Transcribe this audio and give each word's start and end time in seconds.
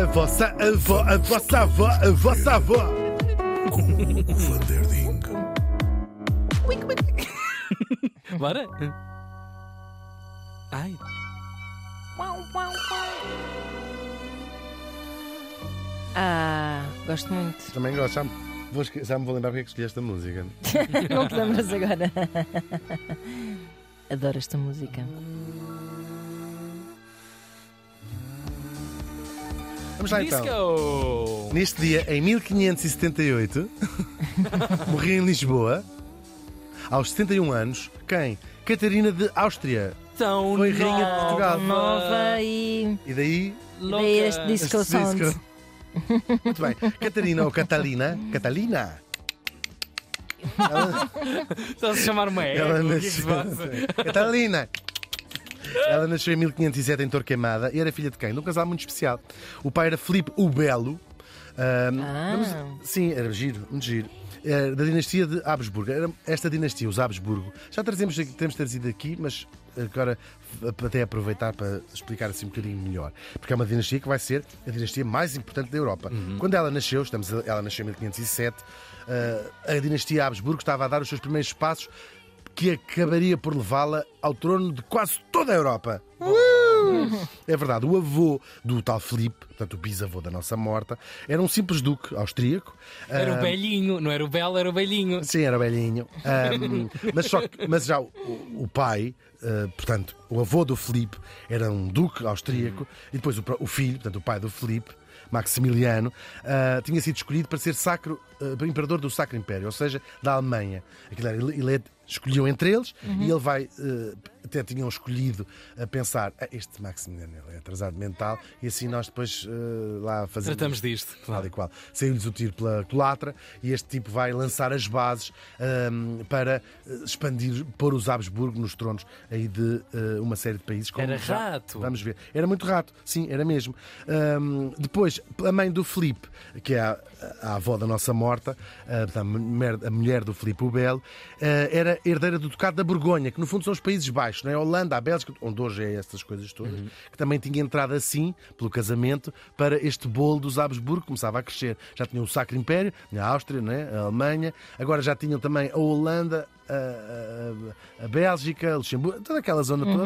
a 0.00 0.04
vossa 0.06 0.46
avó, 0.60 1.00
a 1.02 1.16
vossa 1.18 1.58
avó, 1.60 1.86
a 1.86 2.10
vossa 2.10 2.52
avó. 2.54 2.84
Vanderding. 4.48 5.20
Bora? 8.38 8.66
Ai. 10.72 10.94
Ah, 16.14 16.84
gosto 17.06 17.32
muito. 17.32 17.72
Também 17.72 17.94
gosto, 17.94 18.14
já 18.14 18.24
me, 18.24 18.30
vou 18.72 18.82
esque- 18.82 19.04
já 19.04 19.18
me 19.18 19.24
vou 19.24 19.34
lembrar 19.34 19.50
porque 19.50 19.60
é 19.60 19.64
que 19.64 19.70
escolhi 19.70 19.86
esta 19.86 20.00
música. 20.00 20.44
Não 21.14 21.28
te 21.28 21.34
lembras 21.34 21.72
agora? 21.72 22.12
Adoro 24.10 24.38
esta 24.38 24.56
música. 24.58 25.02
Vamos 29.98 30.10
lá 30.12 30.22
então. 30.22 30.42
Disco! 30.42 31.50
Neste 31.52 31.80
dia, 31.80 32.04
em 32.08 32.20
1578, 32.20 33.68
morri 34.88 35.12
em 35.12 35.24
Lisboa, 35.24 35.84
aos 36.90 37.10
71 37.10 37.52
anos, 37.52 37.90
quem? 38.06 38.38
Catarina 38.64 39.10
de 39.12 39.30
Áustria. 39.34 39.92
Tão 40.16 40.56
Foi 40.56 40.70
rainha 40.72 41.04
de 41.04 41.20
Portugal. 41.20 41.58
Nova 41.60 42.40
e. 42.40 42.98
E 43.06 43.14
daí. 43.14 43.54
Louca. 43.80 43.96
Daí 43.96 44.18
este 44.18 44.46
disco 44.46 44.76
este 44.78 44.90
sound. 44.90 45.20
disco. 45.24 45.40
Muito 46.44 46.62
bem. 46.62 46.74
Catarina 47.00 47.44
ou 47.44 47.50
Catalina. 47.50 48.18
Catalina. 48.32 49.00
Ela, 50.58 51.10
Estás 51.70 51.98
a 51.98 52.00
chamar 52.02 52.28
uma 52.28 52.44
ela 52.44 52.78
é 52.78 52.82
nasceu. 52.82 53.26
Catalina. 54.04 54.68
Ela 55.88 56.06
nasceu 56.06 56.32
em 56.32 56.36
1507 56.36 57.02
em 57.02 57.08
Torquemada 57.08 57.70
e 57.72 57.80
era 57.80 57.90
filha 57.92 58.10
de 58.10 58.18
quem? 58.18 58.32
De 58.32 58.38
um 58.38 58.42
casal 58.42 58.66
muito 58.66 58.80
especial. 58.80 59.20
O 59.62 59.70
pai 59.70 59.88
era 59.88 59.96
Filipe 59.98 60.32
o 60.36 60.48
Belo. 60.48 60.98
Ahm, 61.56 62.00
Ah. 62.02 62.36
vamos- 62.36 62.88
sim, 62.88 63.12
era 63.12 63.32
giro, 63.32 63.66
muito 63.70 63.84
giro. 63.84 64.08
Da 64.76 64.84
dinastia 64.84 65.26
de 65.26 65.42
Habsburgo. 65.44 65.90
Era 65.90 66.08
esta 66.26 66.48
dinastia, 66.48 66.88
os 66.88 66.98
Habsburgo. 66.98 67.52
Já 67.70 67.82
trazemos 67.82 68.16
temos 68.36 68.54
trazido 68.54 68.88
aqui, 68.88 69.16
mas 69.18 69.46
agora 69.76 70.16
até 70.84 71.02
aproveitar 71.02 71.52
para 71.54 71.80
explicar 71.92 72.30
assim 72.30 72.46
um 72.46 72.48
bocadinho 72.48 72.76
melhor. 72.78 73.12
Porque 73.38 73.52
é 73.52 73.56
uma 73.56 73.66
dinastia 73.66 73.98
que 74.00 74.06
vai 74.08 74.18
ser 74.18 74.44
a 74.66 74.70
dinastia 74.70 75.04
mais 75.04 75.36
importante 75.36 75.70
da 75.70 75.76
Europa. 75.76 76.10
Quando 76.38 76.54
ela 76.54 76.70
nasceu, 76.70 77.02
estamos, 77.02 77.30
ela 77.32 77.60
nasceu 77.60 77.82
em 77.82 77.88
1507, 77.88 78.56
ah, 79.08 79.72
a 79.72 79.78
dinastia 79.80 80.24
Habsburgo 80.24 80.60
estava 80.60 80.84
a 80.84 80.88
dar 80.88 81.02
os 81.02 81.08
seus 81.08 81.20
primeiros 81.20 81.52
passos 81.52 81.88
que 82.58 82.72
acabaria 82.72 83.36
por 83.38 83.54
levá-la 83.56 84.02
ao 84.20 84.34
trono 84.34 84.72
de 84.72 84.82
quase 84.82 85.20
toda 85.30 85.52
a 85.52 85.54
Europa. 85.54 86.02
Uh! 86.20 87.28
É 87.46 87.56
verdade, 87.56 87.86
o 87.86 87.96
avô 87.96 88.40
do 88.64 88.82
tal 88.82 88.98
Filipe, 88.98 89.46
portanto 89.46 89.74
o 89.74 89.76
bisavô 89.76 90.20
da 90.20 90.28
nossa 90.28 90.56
morta, 90.56 90.98
era 91.28 91.40
um 91.40 91.46
simples 91.46 91.80
duque 91.80 92.16
austríaco. 92.16 92.76
Era 93.08 93.36
Ah, 93.36 93.38
o 93.38 93.40
velhinho, 93.40 94.00
não 94.00 94.10
era 94.10 94.24
o 94.24 94.28
belo, 94.28 94.58
era 94.58 94.68
o 94.68 94.72
velhinho. 94.72 95.22
Sim, 95.22 95.42
era 95.42 95.56
velhinho. 95.56 96.08
Ahm, 96.24 96.88
mas, 97.14 97.26
só 97.26 97.46
que- 97.46 97.68
mas 97.68 97.84
já 97.86 98.00
o, 98.00 98.10
o 98.56 98.68
pai, 98.72 99.14
ah, 99.40 99.68
portanto, 99.76 100.16
o 100.28 100.40
avô 100.40 100.64
do 100.64 100.74
Filipe, 100.74 101.16
era 101.48 101.70
um 101.70 101.86
duque 101.86 102.26
austríaco, 102.26 102.88
e 103.12 103.18
depois 103.18 103.38
o, 103.38 103.44
o 103.60 103.66
filho, 103.68 103.94
portanto, 103.94 104.16
o 104.16 104.20
pai 104.20 104.40
do 104.40 104.50
Filipe, 104.50 104.90
Maximiliano, 105.30 106.12
ah, 106.44 106.82
tinha 106.82 107.00
sido 107.00 107.14
escolhido 107.16 107.46
para 107.48 107.58
ser 107.58 107.74
sacro, 107.76 108.18
ah, 108.42 108.64
imperador 108.66 109.00
do 109.00 109.08
Sacro 109.08 109.36
Império, 109.36 109.66
ou 109.66 109.72
seja, 109.72 110.02
da 110.20 110.32
Alemanha. 110.32 110.82
Aquilo 111.12 111.28
era, 111.28 111.36
ele, 111.36 111.52
ele 111.60 111.82
escolheu 112.08 112.48
entre 112.48 112.70
eles 112.72 112.94
e 113.20 113.30
ele 113.30 113.38
vai. 113.38 113.68
ah, 113.78 114.16
até 114.44 114.62
tinham 114.64 114.88
escolhido 114.88 115.46
a 115.78 115.86
pensar: 115.86 116.32
"Ah, 116.40 116.48
este 116.50 116.80
Maximiliano 116.80 117.34
é 117.52 117.58
atrasado 117.58 117.94
mental, 117.98 118.38
e 118.62 118.66
assim 118.66 118.88
nós 118.88 119.06
depois 119.06 119.46
ah, 119.46 120.04
lá 120.04 120.26
fazemos. 120.26 120.56
Tratamos 120.56 120.80
disto. 120.80 121.16
Tal 121.26 121.44
e 121.44 121.50
qual. 121.50 121.70
Saiu-lhes 121.92 122.24
o 122.24 122.32
tiro 122.32 122.54
pela 122.54 122.82
culatra 122.84 123.34
e 123.62 123.72
este 123.72 123.88
tipo 123.88 124.10
vai 124.10 124.32
lançar 124.32 124.72
as 124.72 124.86
bases 124.86 125.32
ahm, 125.60 126.24
para 126.30 126.62
eh, 126.86 126.92
expandir, 127.04 127.64
pôr 127.76 127.92
os 127.92 128.08
Habsburgo 128.08 128.58
nos 128.58 128.74
tronos 128.74 129.04
aí 129.30 129.46
de 129.48 129.82
eh, 129.92 130.18
uma 130.20 130.34
série 130.36 130.56
de 130.56 130.64
países. 130.64 130.90
como 130.90 131.06
Era 131.06 131.18
já 131.18 131.50
rato. 131.50 131.78
Vamos 131.78 132.00
ver. 132.00 132.16
Era 132.32 132.46
muito 132.46 132.64
rato, 132.64 132.92
sim, 133.04 133.26
era 133.30 133.44
mesmo. 133.44 133.74
Ahm, 134.08 134.70
depois, 134.78 135.20
a 135.44 135.52
mãe 135.52 135.70
do 135.70 135.84
Filipe, 135.84 136.26
que 136.62 136.72
é 136.74 136.80
a, 136.80 136.98
a 137.42 137.54
avó 137.56 137.76
da 137.76 137.86
nossa 137.86 138.14
morta, 138.14 138.56
a 139.14 139.24
mulher, 139.24 139.78
a 139.84 139.90
mulher 139.90 140.24
do 140.24 140.32
Filipe 140.32 140.64
o 140.64 140.70
Belo, 140.70 141.02
ah, 141.42 141.68
era 141.70 141.97
herdeira 142.04 142.38
do 142.38 142.48
Ducado 142.48 142.76
da 142.76 142.84
Borgonha, 142.84 143.30
que 143.30 143.40
no 143.40 143.46
fundo 143.46 143.64
são 143.64 143.72
os 143.72 143.80
Países 143.80 144.08
Baixos, 144.08 144.42
não 144.44 144.50
é? 144.50 144.54
A 144.54 144.58
Holanda, 144.60 144.96
a 144.96 145.00
Bélgica, 145.00 145.32
onde 145.40 145.60
hoje 145.60 145.84
é 145.84 145.94
essas 145.94 146.22
coisas 146.22 146.52
todas, 146.52 146.74
que 147.10 147.16
também 147.18 147.38
tinha 147.38 147.60
entrado 147.62 147.92
assim, 147.94 148.34
pelo 148.56 148.70
casamento, 148.70 149.32
para 149.56 149.76
este 149.84 150.06
bolo 150.08 150.40
dos 150.40 150.58
Habsburgo, 150.58 151.00
que 151.02 151.06
começava 151.08 151.38
a 151.38 151.42
crescer. 151.42 151.76
Já 151.94 152.06
tinham 152.06 152.24
o 152.24 152.28
Sacro 152.28 152.56
Império, 152.56 152.92
a 153.16 153.26
Áustria, 153.26 153.60
não 153.60 153.72
é? 153.72 153.82
a 153.94 154.00
Alemanha, 154.00 154.52
agora 154.78 155.00
já 155.02 155.14
tinham 155.16 155.38
também 155.40 155.70
a 155.72 155.78
Holanda, 155.78 156.48
a, 156.68 156.74
a- 158.02 158.04
a 158.04 158.08
Bélgica, 158.08 158.76
Luxemburgo, 158.76 159.20
toda 159.22 159.38
aquela 159.38 159.62
zona 159.62 159.84
toda 159.86 160.04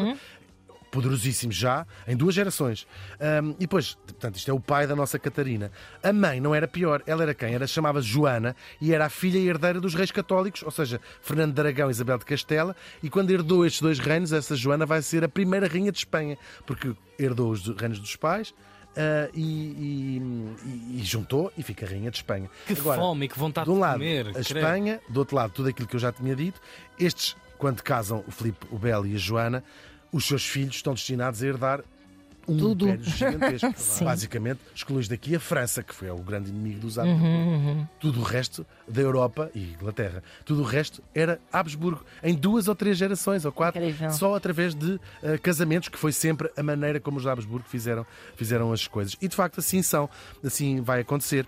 poderosíssimo 0.93 1.51
já, 1.51 1.85
em 2.07 2.15
duas 2.17 2.35
gerações. 2.35 2.87
Ahm, 3.19 3.53
e 3.53 3.61
depois, 3.63 3.95
portanto, 4.07 4.37
isto 4.37 4.49
é 4.51 4.55
o 4.55 4.61
pai 4.61 4.87
da 4.87 4.95
nossa 4.95 5.19
Catarina. 5.19 5.73
A 6.03 6.13
mãe 6.13 6.39
não 6.41 6.55
era 6.55 6.69
pior, 6.69 7.03
ela 7.07 7.23
era 7.23 7.35
quem? 7.35 7.55
Era 7.55 7.67
chamava 7.67 8.01
Joana 8.01 8.55
e 8.81 8.93
era 8.95 9.07
a 9.07 9.09
filha 9.09 9.39
e 9.39 9.49
herdeira 9.49 9.81
dos 9.81 9.95
reis 9.95 10.11
católicos, 10.13 10.63
ou 10.63 10.71
seja, 10.71 11.01
Fernando 11.23 11.55
de 11.55 11.61
Aragão 11.61 11.89
e 11.89 11.91
Isabel 11.91 12.19
de 12.19 12.27
Castela. 12.27 12.77
E 13.03 13.09
quando 13.11 13.31
herdou 13.31 13.65
estes 13.67 13.81
dois 13.83 13.99
reinos, 13.99 14.33
essa 14.33 14.55
Joana 14.55 14.87
vai 14.87 15.01
ser 15.03 15.25
a 15.25 15.29
primeira 15.29 15.67
rainha 15.67 15.91
de 15.91 15.99
Espanha, 15.99 16.37
porque 16.67 16.93
herdou 17.19 17.51
os 17.51 17.67
reinos 17.77 17.99
dos 17.99 18.15
pais. 18.15 18.55
ah, 18.95 19.31
e, 19.33 19.41
e- 19.41 20.99
e- 20.99 21.03
juntou 21.03 21.51
e 21.57 21.63
fica 21.63 21.87
rainha 21.87 22.11
de 22.11 22.19
Espanha. 22.19 22.51
Que 22.67 22.75
Agora, 22.75 23.01
fome, 23.01 23.27
que 23.29 23.39
vontade 23.39 23.65
de 23.65 23.71
um 23.71 23.75
de 23.77 23.81
lado, 23.81 23.95
comer. 23.95 24.27
a. 24.37 24.41
Espanha, 24.41 25.01
do 25.09 25.19
outro 25.21 25.35
lado, 25.37 25.51
tudo 25.55 25.71
aquilo 25.71 25.89
que 25.89 25.97
eu 25.97 26.01
já 26.01 26.13
tinha 26.13 26.37
dito. 26.37 26.61
Estes, 27.01 27.35
quando 27.57 27.83
casam 27.83 28.23
o 28.29 28.31
Filipe, 28.31 28.67
o 28.71 28.79
Belo 28.79 29.07
e 29.07 29.15
a 29.15 29.19
Joana, 29.19 29.65
os 30.13 30.27
seus 30.27 30.47
filhos 30.47 30.77
estão 30.77 30.95
destinados 30.95 31.43
a 31.43 31.47
herdar 31.47 31.81
um 32.49 32.57
Tudo. 32.57 32.87
império 32.89 33.05
gigantesco. 33.05 33.73
Basicamente, 34.05 34.59
excluís 34.75 35.07
daqui 35.07 35.37
a 35.37 35.39
França, 35.41 35.81
que 35.81 35.95
foi 35.95 36.11
o 36.11 36.17
grande 36.19 36.51
inimigo 36.51 36.81
dos 36.81 36.97
Uhum, 36.97 37.05
Habsburgo. 37.05 37.89
Tudo 38.01 38.19
o 38.21 38.23
resto 38.25 38.67
da 38.89 39.01
Europa 39.01 39.49
e 39.55 39.61
Inglaterra, 39.73 40.25
tudo 40.45 40.63
o 40.63 40.65
resto 40.65 41.01
era 41.15 41.41
Habsburgo, 41.53 42.05
em 42.21 42.35
duas 42.35 42.67
ou 42.67 42.75
três 42.75 42.99
gerações, 42.99 43.45
ou 43.45 43.53
quatro, 43.53 43.81
Incrível. 43.81 44.11
só 44.11 44.35
através 44.35 44.75
de 44.75 44.99
eh, 45.23 45.39
casamentos, 45.39 45.89
que 45.89 45.97
foi 45.97 46.11
sempre 46.11 46.51
a 46.57 46.63
maneira 46.65 46.99
como 46.99 47.17
os 47.17 47.27
Habsburgo 47.29 47.69
fizeram, 47.69 48.05
fizeram 48.35 48.73
as 48.73 48.89
coisas. 48.89 49.17
E 49.23 49.29
de 49.29 49.37
facto 49.37 49.61
assim 49.61 49.81
são, 49.81 50.11
assim 50.45 50.81
vai 50.81 51.01
acontecer. 51.03 51.47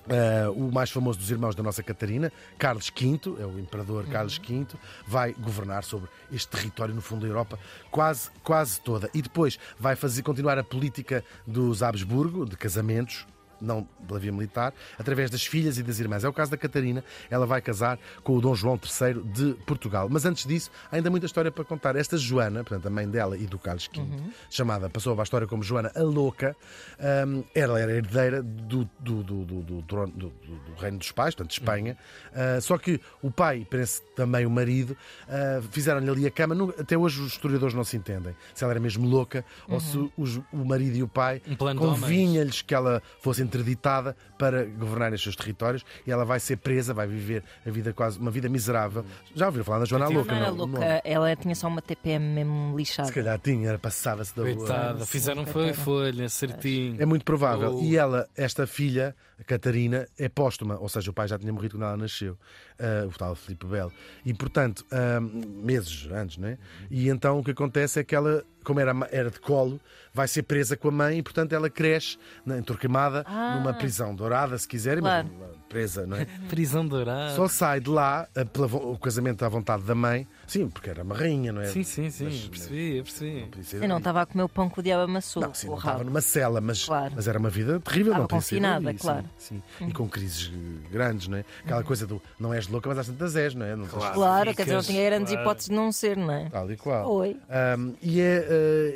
Uh, 0.00 0.50
o 0.52 0.72
mais 0.72 0.90
famoso 0.90 1.18
dos 1.18 1.30
irmãos 1.30 1.54
da 1.54 1.62
nossa 1.62 1.82
Catarina, 1.82 2.32
Carlos 2.58 2.90
V, 2.90 3.36
é 3.38 3.44
o 3.44 3.58
imperador 3.58 4.06
Carlos 4.06 4.38
V, 4.38 4.66
vai 5.06 5.32
governar 5.34 5.84
sobre 5.84 6.08
este 6.32 6.48
território 6.48 6.94
no 6.94 7.02
fundo 7.02 7.22
da 7.22 7.28
Europa 7.28 7.58
quase, 7.90 8.30
quase 8.42 8.80
toda. 8.80 9.10
E 9.12 9.20
depois 9.20 9.58
vai 9.78 9.94
fazer 9.96 10.22
continuar 10.22 10.58
a 10.58 10.64
política 10.64 11.24
dos 11.46 11.82
Habsburgo, 11.82 12.46
de 12.46 12.56
casamentos, 12.56 13.26
não 13.60 13.86
pela 14.06 14.18
via 14.18 14.32
militar, 14.32 14.72
através 14.98 15.30
das 15.30 15.44
filhas 15.46 15.78
e 15.78 15.82
das 15.82 15.98
irmãs. 16.00 16.24
É 16.24 16.28
o 16.28 16.32
caso 16.32 16.50
da 16.50 16.56
Catarina, 16.56 17.04
ela 17.30 17.46
vai 17.46 17.60
casar 17.60 17.98
com 18.22 18.36
o 18.36 18.40
Dom 18.40 18.54
João 18.54 18.78
III 18.82 19.22
de 19.22 19.54
Portugal. 19.66 20.08
Mas 20.10 20.24
antes 20.24 20.46
disso, 20.46 20.70
há 20.90 20.96
ainda 20.96 21.10
muita 21.10 21.26
história 21.26 21.50
para 21.50 21.64
contar. 21.64 21.96
Esta 21.96 22.16
Joana, 22.16 22.64
portanto, 22.64 22.86
a 22.86 22.90
mãe 22.90 23.08
dela 23.08 23.36
e 23.36 23.46
do 23.46 23.58
Carlos 23.58 23.88
V, 23.94 24.00
chamada, 24.48 24.88
passou 24.88 25.18
a 25.18 25.22
história 25.22 25.46
como 25.46 25.62
Joana 25.62 25.90
a 25.94 26.02
Louca, 26.02 26.56
hum, 27.26 27.44
ela 27.54 27.78
era 27.80 27.92
herdeira 27.92 28.42
do, 28.42 28.88
do, 28.98 29.22
do, 29.22 29.44
do, 29.44 29.82
do 29.82 30.32
reino 30.78 30.98
dos 30.98 31.12
pais, 31.12 31.34
portanto, 31.34 31.50
de 31.52 31.60
Espanha. 31.60 31.96
Ah, 32.34 32.60
só 32.60 32.78
que 32.78 33.00
o 33.22 33.30
pai, 33.30 33.66
parece 33.70 34.02
também 34.16 34.46
o 34.46 34.50
marido, 34.50 34.96
ah, 35.28 35.60
fizeram-lhe 35.70 36.08
ali 36.10 36.26
a 36.26 36.30
cama. 36.30 36.54
Nu- 36.54 36.74
Até 36.78 36.96
hoje 36.96 37.20
os 37.20 37.32
historiadores 37.32 37.74
não 37.74 37.84
se 37.84 37.96
entendem 37.96 38.34
se 38.54 38.64
ela 38.64 38.72
era 38.72 38.80
mesmo 38.80 39.06
louca 39.06 39.44
ou 39.68 39.80
se 39.80 40.10
os- 40.16 40.36
o 40.52 40.64
marido 40.64 40.96
e 40.96 41.02
o 41.02 41.08
pai 41.08 41.42
Um 41.46 41.56
convinha-lhes 42.00 42.62
que 42.62 42.74
ela 42.74 43.02
fosse 43.20 43.42
interditada 43.50 44.16
para 44.38 44.64
governar 44.64 45.12
estes 45.12 45.24
seus 45.24 45.36
territórios 45.36 45.84
e 46.06 46.10
ela 46.10 46.24
vai 46.24 46.38
ser 46.38 46.56
presa, 46.56 46.94
vai 46.94 47.06
viver 47.06 47.42
a 47.66 47.70
vida 47.70 47.92
quase 47.92 48.18
uma 48.18 48.30
vida 48.30 48.48
miserável. 48.48 49.04
Já 49.34 49.46
ouviram 49.46 49.64
falar 49.64 49.80
da 49.80 49.84
Joana 49.84 50.08
Louca? 50.08 50.32
Não 50.32 50.40
era 50.40 50.50
não? 50.50 50.56
louca, 50.56 51.02
ela 51.04 51.34
tinha 51.36 51.54
só 51.54 51.68
uma 51.68 51.82
TPM 51.82 52.24
mesmo 52.24 52.76
lixada. 52.76 53.08
Se 53.08 53.14
calhar 53.14 53.38
tinha, 53.38 53.68
era 53.68 53.78
passava-se 53.78 54.34
da 54.36 54.42
boa. 54.44 54.56
Coitada, 54.56 55.06
fizeram 55.06 55.44
foi 55.46 55.72
folha, 55.72 56.28
certinho. 56.28 56.96
É 57.00 57.04
muito 57.04 57.24
provável. 57.24 57.76
Oh. 57.76 57.82
E 57.82 57.96
ela, 57.96 58.28
esta 58.36 58.66
filha, 58.66 59.14
a 59.38 59.44
Catarina, 59.44 60.06
é 60.18 60.28
póstuma, 60.28 60.78
ou 60.78 60.88
seja, 60.88 61.10
o 61.10 61.14
pai 61.14 61.26
já 61.26 61.38
tinha 61.38 61.52
morrido 61.52 61.76
quando 61.76 61.84
ela 61.84 61.96
nasceu, 61.96 62.38
ah, 62.78 63.06
o 63.06 63.18
tal 63.18 63.34
Filipe 63.34 63.66
Belo. 63.66 63.92
E, 64.24 64.32
portanto, 64.32 64.84
ah, 64.90 65.20
meses 65.20 66.08
antes, 66.10 66.36
não 66.38 66.48
é? 66.48 66.58
E 66.90 67.08
então 67.08 67.38
o 67.38 67.44
que 67.44 67.50
acontece 67.50 68.00
é 68.00 68.04
que 68.04 68.14
ela 68.14 68.44
como 68.64 68.80
era, 68.80 68.92
era 69.10 69.30
de 69.30 69.40
colo, 69.40 69.80
vai 70.12 70.26
ser 70.26 70.42
presa 70.42 70.76
com 70.76 70.88
a 70.88 70.90
mãe 70.90 71.18
e, 71.18 71.22
portanto, 71.22 71.52
ela 71.52 71.70
cresce 71.70 72.18
na- 72.44 72.58
em 72.58 72.62
Torquemada, 72.62 73.24
Ah. 73.26 73.54
numa 73.56 73.72
prisão 73.72 74.14
dourada, 74.14 74.58
se 74.58 74.66
quiserem, 74.66 75.00
Claro. 75.02 75.28
mas 75.38 75.50
presa, 75.68 76.04
não 76.06 76.16
é? 76.16 76.26
Prisão 76.50 76.84
dourada. 76.86 77.34
Só 77.36 77.46
sai 77.46 77.78
de 77.78 77.88
lá 77.88 78.26
eh, 78.34 78.44
pela 78.44 78.66
o 78.66 78.98
casamento 78.98 79.44
à 79.44 79.48
vontade 79.48 79.84
da 79.84 79.94
mãe, 79.94 80.26
sim, 80.48 80.68
porque 80.68 80.90
era 80.90 81.04
uma 81.04 81.14
rainha, 81.14 81.52
não 81.52 81.60
é? 81.62 81.66
Sim, 81.66 81.84
sim, 81.84 82.10
sim. 82.10 82.24
Mas- 82.24 82.48
percebi, 82.48 82.96
eu 82.96 83.04
percebi. 83.04 83.40
podia 83.46 83.64
ser- 83.64 83.82
Eu 83.82 83.88
não 83.88 83.98
estava 83.98 84.22
a 84.22 84.26
comer 84.26 84.42
o 84.42 84.48
pão 84.48 84.68
que 84.68 84.80
o 84.80 84.82
diabo 84.82 85.04
amassou. 85.04 85.42
Não, 85.44 85.54
sim, 85.54 85.68
o 85.68 85.70
não 85.70 85.78
estava 85.78 86.02
numa 86.02 86.20
cela, 86.20 86.60
mas, 86.60 86.84
Claro. 86.84 87.12
mas 87.14 87.28
era 87.28 87.38
uma 87.38 87.50
vida 87.50 87.78
terrível. 87.80 88.06
Estava 88.12 88.20
não 88.22 88.26
podia 88.26 88.42
ser 88.42 88.54
confinada, 88.56 88.88
ali, 88.88 88.98
sim, 88.98 89.02
claro. 89.04 89.24
Sim, 89.38 89.62
E 89.82 89.92
com 89.92 90.08
crises 90.08 90.50
eh, 90.52 90.88
grandes, 90.90 91.28
não 91.28 91.38
é? 91.38 91.44
Aquela 91.64 91.84
coisa 91.84 92.04
do 92.04 92.20
não 92.38 92.52
és 92.52 92.66
louca, 92.66 92.88
mas 92.88 92.98
às 92.98 93.06
tantas 93.06 93.36
és, 93.36 93.54
não 93.54 93.64
é? 93.64 93.76
Não 93.76 93.86
tens- 93.86 94.10
Claro, 94.10 94.54
quer 94.54 94.62
dizer, 94.64 94.74
não 94.74 94.82
tinha 94.82 95.04
grandes 95.08 95.28
claro. 95.32 95.46
hipóteses 95.46 95.68
de 95.68 95.74
não 95.76 95.92
ser, 95.92 96.16
não 96.16 96.32
é? 96.32 96.48
Tal 96.50 96.68
e 96.70 96.76
qual. 96.76 97.08
Oi. 97.12 97.36
Um, 97.78 97.94
e 98.02 98.20
é, 98.20 98.46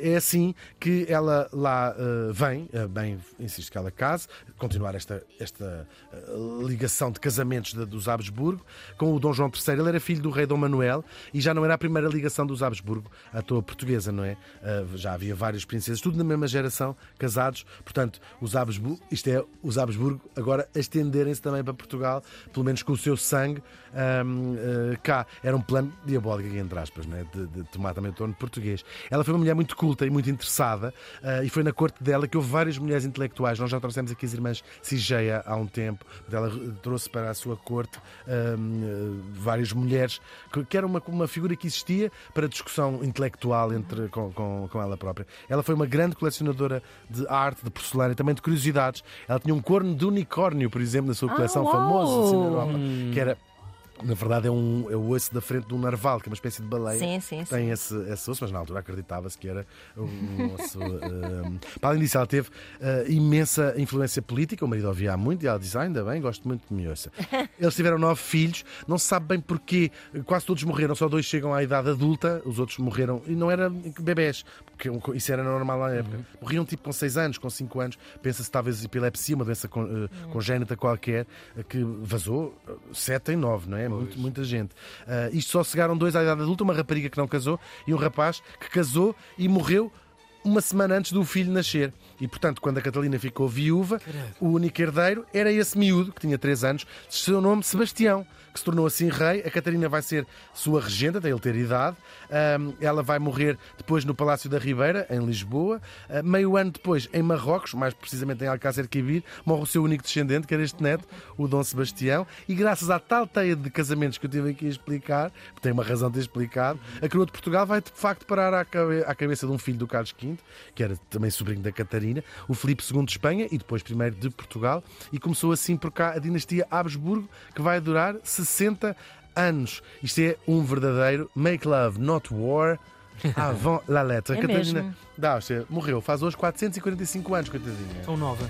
é 0.01 0.15
assim 0.15 0.53
que 0.79 1.05
ela 1.09 1.49
lá 1.53 1.95
eh, 1.97 2.31
vem, 2.33 2.69
eh, 2.73 2.87
bem, 2.87 3.19
insisto 3.39 3.71
que 3.71 3.77
ela 3.77 3.91
case, 3.91 4.27
continuar 4.57 4.95
esta, 4.95 5.23
esta 5.39 5.87
eh, 6.13 6.17
ligação 6.65 7.11
de 7.11 7.19
casamentos 7.19 7.73
da- 7.73 7.85
dos 7.85 8.07
Habsburgo 8.07 8.65
com 8.97 9.13
o 9.13 9.19
Dom 9.19 9.33
João 9.33 9.49
III. 9.53 9.79
Ele 9.79 9.89
era 9.89 9.99
filho 9.99 10.21
do 10.21 10.29
rei 10.29 10.45
Dom 10.45 10.57
Manuel 10.57 11.03
e 11.33 11.39
já 11.41 11.53
não 11.53 11.63
era 11.63 11.73
a 11.73 11.77
primeira 11.77 12.07
ligação 12.07 12.45
dos 12.45 12.61
Habsburgo 12.63 13.11
à 13.33 13.41
toa 13.41 13.61
portuguesa, 13.61 14.11
não 14.11 14.23
é? 14.23 14.37
Eh, 14.63 14.85
já 14.95 15.13
havia 15.13 15.35
várias 15.35 15.65
princesas, 15.65 16.01
tudo 16.01 16.17
na 16.17 16.23
mesma 16.23 16.47
geração, 16.47 16.95
casados. 17.17 17.65
Portanto, 17.83 18.19
os 18.41 18.55
Habsburgo, 18.55 18.99
isto 19.11 19.29
é, 19.29 19.43
os 19.63 19.77
Habsburgo 19.77 20.21
agora 20.35 20.67
estenderem-se 20.75 21.41
também 21.41 21.63
para 21.63 21.73
Portugal, 21.73 22.23
pelo 22.53 22.65
menos 22.65 22.81
com 22.83 22.93
o 22.93 22.97
seu 22.97 23.15
sangue 23.17 23.61
um, 24.25 24.55
eh, 24.93 24.97
cá. 25.03 25.25
Era 25.43 25.55
um 25.55 25.61
plano 25.61 25.93
diabólico, 26.05 26.55
entre 26.55 26.77
aspas, 26.79 27.05
não 27.05 27.17
é? 27.17 27.23
de, 27.33 27.47
de 27.47 27.63
tomar 27.65 27.93
também 27.93 28.11
o 28.11 28.13
torno 28.13 28.33
português. 28.33 28.83
Ela 29.09 29.23
foi 29.23 29.33
uma 29.33 29.39
mulher 29.45 29.55
muito 29.55 29.75
culta 29.75 30.05
e 30.05 30.09
muito 30.09 30.29
interessada 30.29 30.93
eh, 31.23 31.43
e 31.45 31.49
foi 31.49 31.61
na 31.61 31.71
corte 31.71 32.03
dela 32.03 32.27
que 32.27 32.35
houve 32.35 32.49
várias 32.49 32.77
mulheres 32.77 33.05
intelectuais. 33.05 33.59
Nós 33.59 33.69
já 33.69 33.79
trouxemos 33.79 34.11
aqui 34.11 34.25
as 34.25 34.33
irmãs 34.33 34.63
Sigeia 34.81 35.43
há 35.45 35.55
um 35.55 35.67
tempo. 35.67 36.03
Ela 36.31 36.51
trouxe 36.81 37.09
para 37.09 37.29
a 37.29 37.33
sua 37.33 37.55
corte 37.55 37.99
um, 38.27 38.31
eh, 38.31 39.23
várias 39.33 39.71
mulheres, 39.71 40.19
que, 40.67 40.75
era 40.77 40.85
uma, 40.85 41.01
uma 41.07 41.27
figura 41.27 41.55
que 41.55 41.67
existia 41.67 42.11
para 42.33 42.47
discussão 42.47 43.03
intelectual 43.03 43.71
entre, 43.71 44.07
com, 44.09 44.31
com, 44.33 44.67
com 44.71 44.81
ela 44.81 44.97
própria. 44.97 45.27
Ela 45.47 45.61
foi 45.61 45.75
uma 45.75 45.85
grande 45.85 46.15
colecionadora 46.15 46.81
de 47.09 47.27
arte, 47.27 47.63
de 47.63 47.69
porcelana 47.69 48.13
e 48.13 48.15
também 48.15 48.33
de 48.33 48.41
curiosidades. 48.41 49.03
Ela 49.27 49.39
tinha 49.39 49.53
um 49.53 49.61
corno 49.61 49.93
de 49.95 50.05
unicórnio, 50.05 50.69
por 50.69 50.81
exemplo, 50.81 51.09
na 51.09 51.13
sua 51.13 51.31
Ah, 51.31 51.35
coleção 51.35 51.63
uau! 51.63 51.71
famoso 51.71 52.23
assim, 52.23 52.37
na 52.37 52.45
Europa, 52.45 52.73
que 53.13 53.19
era. 53.19 53.37
Na 54.03 54.13
verdade, 54.13 54.47
é, 54.47 54.51
um, 54.51 54.87
é 54.89 54.95
o 54.95 55.09
osso 55.09 55.33
da 55.33 55.39
frente 55.39 55.67
de 55.67 55.73
um 55.73 55.79
narval, 55.79 56.19
que 56.19 56.27
é 56.27 56.29
uma 56.29 56.35
espécie 56.35 56.61
de 56.61 56.67
baleia. 56.67 56.99
Sim, 56.99 57.19
sim, 57.21 57.39
que 57.43 57.45
sim. 57.49 57.55
Tem 57.55 57.69
esse, 57.69 57.95
esse 58.11 58.29
osso, 58.29 58.43
mas 58.43 58.51
na 58.51 58.59
altura 58.59 58.79
acreditava-se 58.81 59.37
que 59.37 59.47
era 59.47 59.65
um 59.97 60.53
osso. 60.53 60.79
um, 60.79 61.57
Para 61.79 61.89
além 61.91 62.01
disso, 62.01 62.17
ela 62.17 62.27
teve 62.27 62.49
uh, 62.49 63.09
imensa 63.09 63.73
influência 63.77 64.21
política. 64.21 64.65
O 64.65 64.67
marido 64.67 64.87
ouvia 64.87 65.13
há 65.13 65.17
muito 65.17 65.43
e 65.43 65.47
ela 65.47 65.57
disse: 65.57 65.77
ah, 65.77 65.81
ainda 65.81 66.03
bem, 66.03 66.21
gosto 66.21 66.45
muito 66.47 66.67
de 66.67 66.73
Mioça. 66.73 67.09
Eles 67.59 67.73
tiveram 67.75 67.97
nove 67.97 68.19
filhos, 68.21 68.65
não 68.87 68.97
se 68.97 69.05
sabe 69.07 69.27
bem 69.27 69.39
porquê. 69.39 69.89
Quase 70.25 70.45
todos 70.45 70.63
morreram, 70.63 70.93
só 70.93 71.07
dois 71.07 71.25
chegam 71.25 71.53
à 71.53 71.63
idade 71.63 71.89
adulta, 71.89 72.41
os 72.45 72.59
outros 72.59 72.77
morreram. 72.79 73.21
E 73.25 73.31
não 73.31 73.49
eram 73.49 73.71
bebés, 73.99 74.43
porque 74.65 74.89
isso 75.17 75.31
era 75.31 75.41
normal 75.43 75.79
na 75.79 75.89
época. 75.91 76.19
Morriam 76.41 76.65
tipo 76.65 76.83
com 76.83 76.91
seis 76.91 77.15
anos, 77.17 77.37
com 77.37 77.49
cinco 77.49 77.79
anos. 77.79 77.97
Pensa-se 78.21 78.51
talvez 78.51 78.83
epilepsia, 78.83 79.35
uma 79.35 79.45
doença 79.45 79.67
con- 79.69 79.85
uh, 79.85 80.09
congénita 80.31 80.75
qualquer, 80.75 81.25
uh, 81.57 81.63
que 81.63 81.81
vazou 82.01 82.53
sete 82.93 83.31
em 83.31 83.35
nove, 83.37 83.69
não 83.69 83.77
é? 83.77 83.84
Muito- 83.89 84.19
muita 84.19 84.43
gente. 84.43 84.71
Uh, 84.71 85.33
isto 85.35 85.51
só 85.51 85.63
chegaram 85.63 85.97
dois 85.97 86.15
à 86.15 86.21
idade 86.23 86.41
adulta, 86.41 86.63
uma 86.63 86.73
rapariga 86.73 87.09
que 87.09 87.17
não 87.17 87.27
casou 87.27 87.59
e 87.87 87.93
um 87.93 87.97
rapaz 87.97 88.41
que 88.59 88.69
casou 88.69 89.15
e 89.37 89.47
morreu 89.47 89.91
uma 90.43 90.61
semana 90.61 90.95
antes 90.95 91.11
do 91.11 91.23
filho 91.25 91.51
nascer. 91.51 91.91
E, 92.21 92.27
portanto, 92.27 92.61
quando 92.61 92.77
a 92.77 92.81
Catalina 92.81 93.17
ficou 93.17 93.49
viúva, 93.49 93.99
o 94.39 94.49
único 94.49 94.79
herdeiro 94.79 95.25
era 95.33 95.51
esse 95.51 95.75
miúdo, 95.77 96.11
que 96.13 96.21
tinha 96.21 96.37
3 96.37 96.63
anos, 96.63 96.85
de 97.09 97.15
seu 97.15 97.41
nome 97.41 97.63
Sebastião, 97.63 98.25
que 98.55 98.59
se 98.59 98.65
tornou 98.65 98.85
assim 98.85 99.09
rei. 99.09 99.41
A 99.41 99.51
Catarina 99.51 99.89
vai 99.89 100.01
ser 100.01 100.25
sua 100.53 100.81
regente, 100.81 101.17
até 101.17 101.29
ele 101.29 101.39
ter 101.39 101.55
idade. 101.55 101.97
Ela 102.79 103.03
vai 103.03 103.19
morrer 103.19 103.57
depois 103.77 104.05
no 104.05 104.15
Palácio 104.15 104.49
da 104.49 104.57
Ribeira, 104.57 105.05
em 105.09 105.19
Lisboa. 105.19 105.81
Ah, 106.09 106.23
meio 106.23 106.55
ano 106.55 106.71
depois, 106.71 107.09
em 107.13 107.21
Marrocos, 107.21 107.73
mais 107.73 107.93
precisamente 107.93 108.45
em 108.45 108.47
Alcácer 108.47 108.87
Quibir, 108.87 109.23
morre 109.45 109.63
o 109.63 109.65
seu 109.65 109.83
único 109.83 110.03
descendente, 110.03 110.47
que 110.47 110.53
era 110.53 110.63
este 110.63 110.81
neto, 110.81 111.05
o 111.37 111.49
Dom 111.49 111.61
Sebastião. 111.63 112.25
E 112.47 112.55
graças 112.55 112.89
à 112.89 112.97
tal 112.97 113.27
teia 113.27 113.57
de 113.57 113.69
casamentos 113.69 114.17
que 114.17 114.25
eu 114.25 114.29
tive 114.29 114.51
aqui 114.51 114.67
a 114.67 114.69
explicar, 114.69 115.33
tem 115.61 115.73
uma 115.73 115.83
razão 115.83 116.09
de 116.09 116.19
explicado, 116.19 116.79
a 117.01 117.09
coroa 117.09 117.25
de 117.25 117.33
Portugal 117.33 117.65
vai 117.65 117.81
de 117.81 117.91
facto 117.93 118.25
parar 118.25 118.53
à 118.53 119.15
cabeça 119.15 119.45
de 119.45 119.51
um 119.51 119.57
filho 119.57 119.77
do 119.77 119.85
Carlos 119.85 120.15
V, 120.17 120.37
que 120.73 120.81
era 120.81 120.95
também 121.09 121.29
sobrinho 121.29 121.61
da 121.61 121.73
Catarina, 121.73 122.23
o 122.47 122.53
Filipe 122.53 122.81
II 122.89 123.03
de 123.03 123.11
Espanha 123.11 123.47
e 123.51 123.57
depois 123.57 123.83
primeiro 123.83 124.15
de 124.15 124.29
Portugal, 124.29 124.81
e 125.11 125.19
começou 125.19 125.51
assim 125.51 125.75
por 125.75 125.91
cá 125.91 126.13
a 126.13 126.19
dinastia 126.19 126.65
Habsburgo, 126.71 127.27
que 127.53 127.61
vai 127.61 127.81
durar 127.81 128.15
60 128.23 128.44
anos. 129.35 129.81
Isto 130.01 130.21
é 130.21 130.37
um 130.47 130.63
verdadeiro 130.63 131.29
make 131.35 131.67
love, 131.67 131.99
not 131.99 132.33
war. 132.33 132.79
Avant 133.37 133.81
la 133.87 134.01
lettre. 134.01 134.35
A 134.35 134.37
É 134.37 134.41
Catarina 134.41 134.81
mesmo. 134.83 134.95
da 135.17 135.33
Áustria 135.35 135.65
morreu 135.69 136.01
faz 136.01 136.21
hoje 136.21 136.35
445 136.35 137.33
anos, 137.33 137.49
coitadinha. 137.49 138.01
Tão 138.03 138.17
nova. 138.17 138.49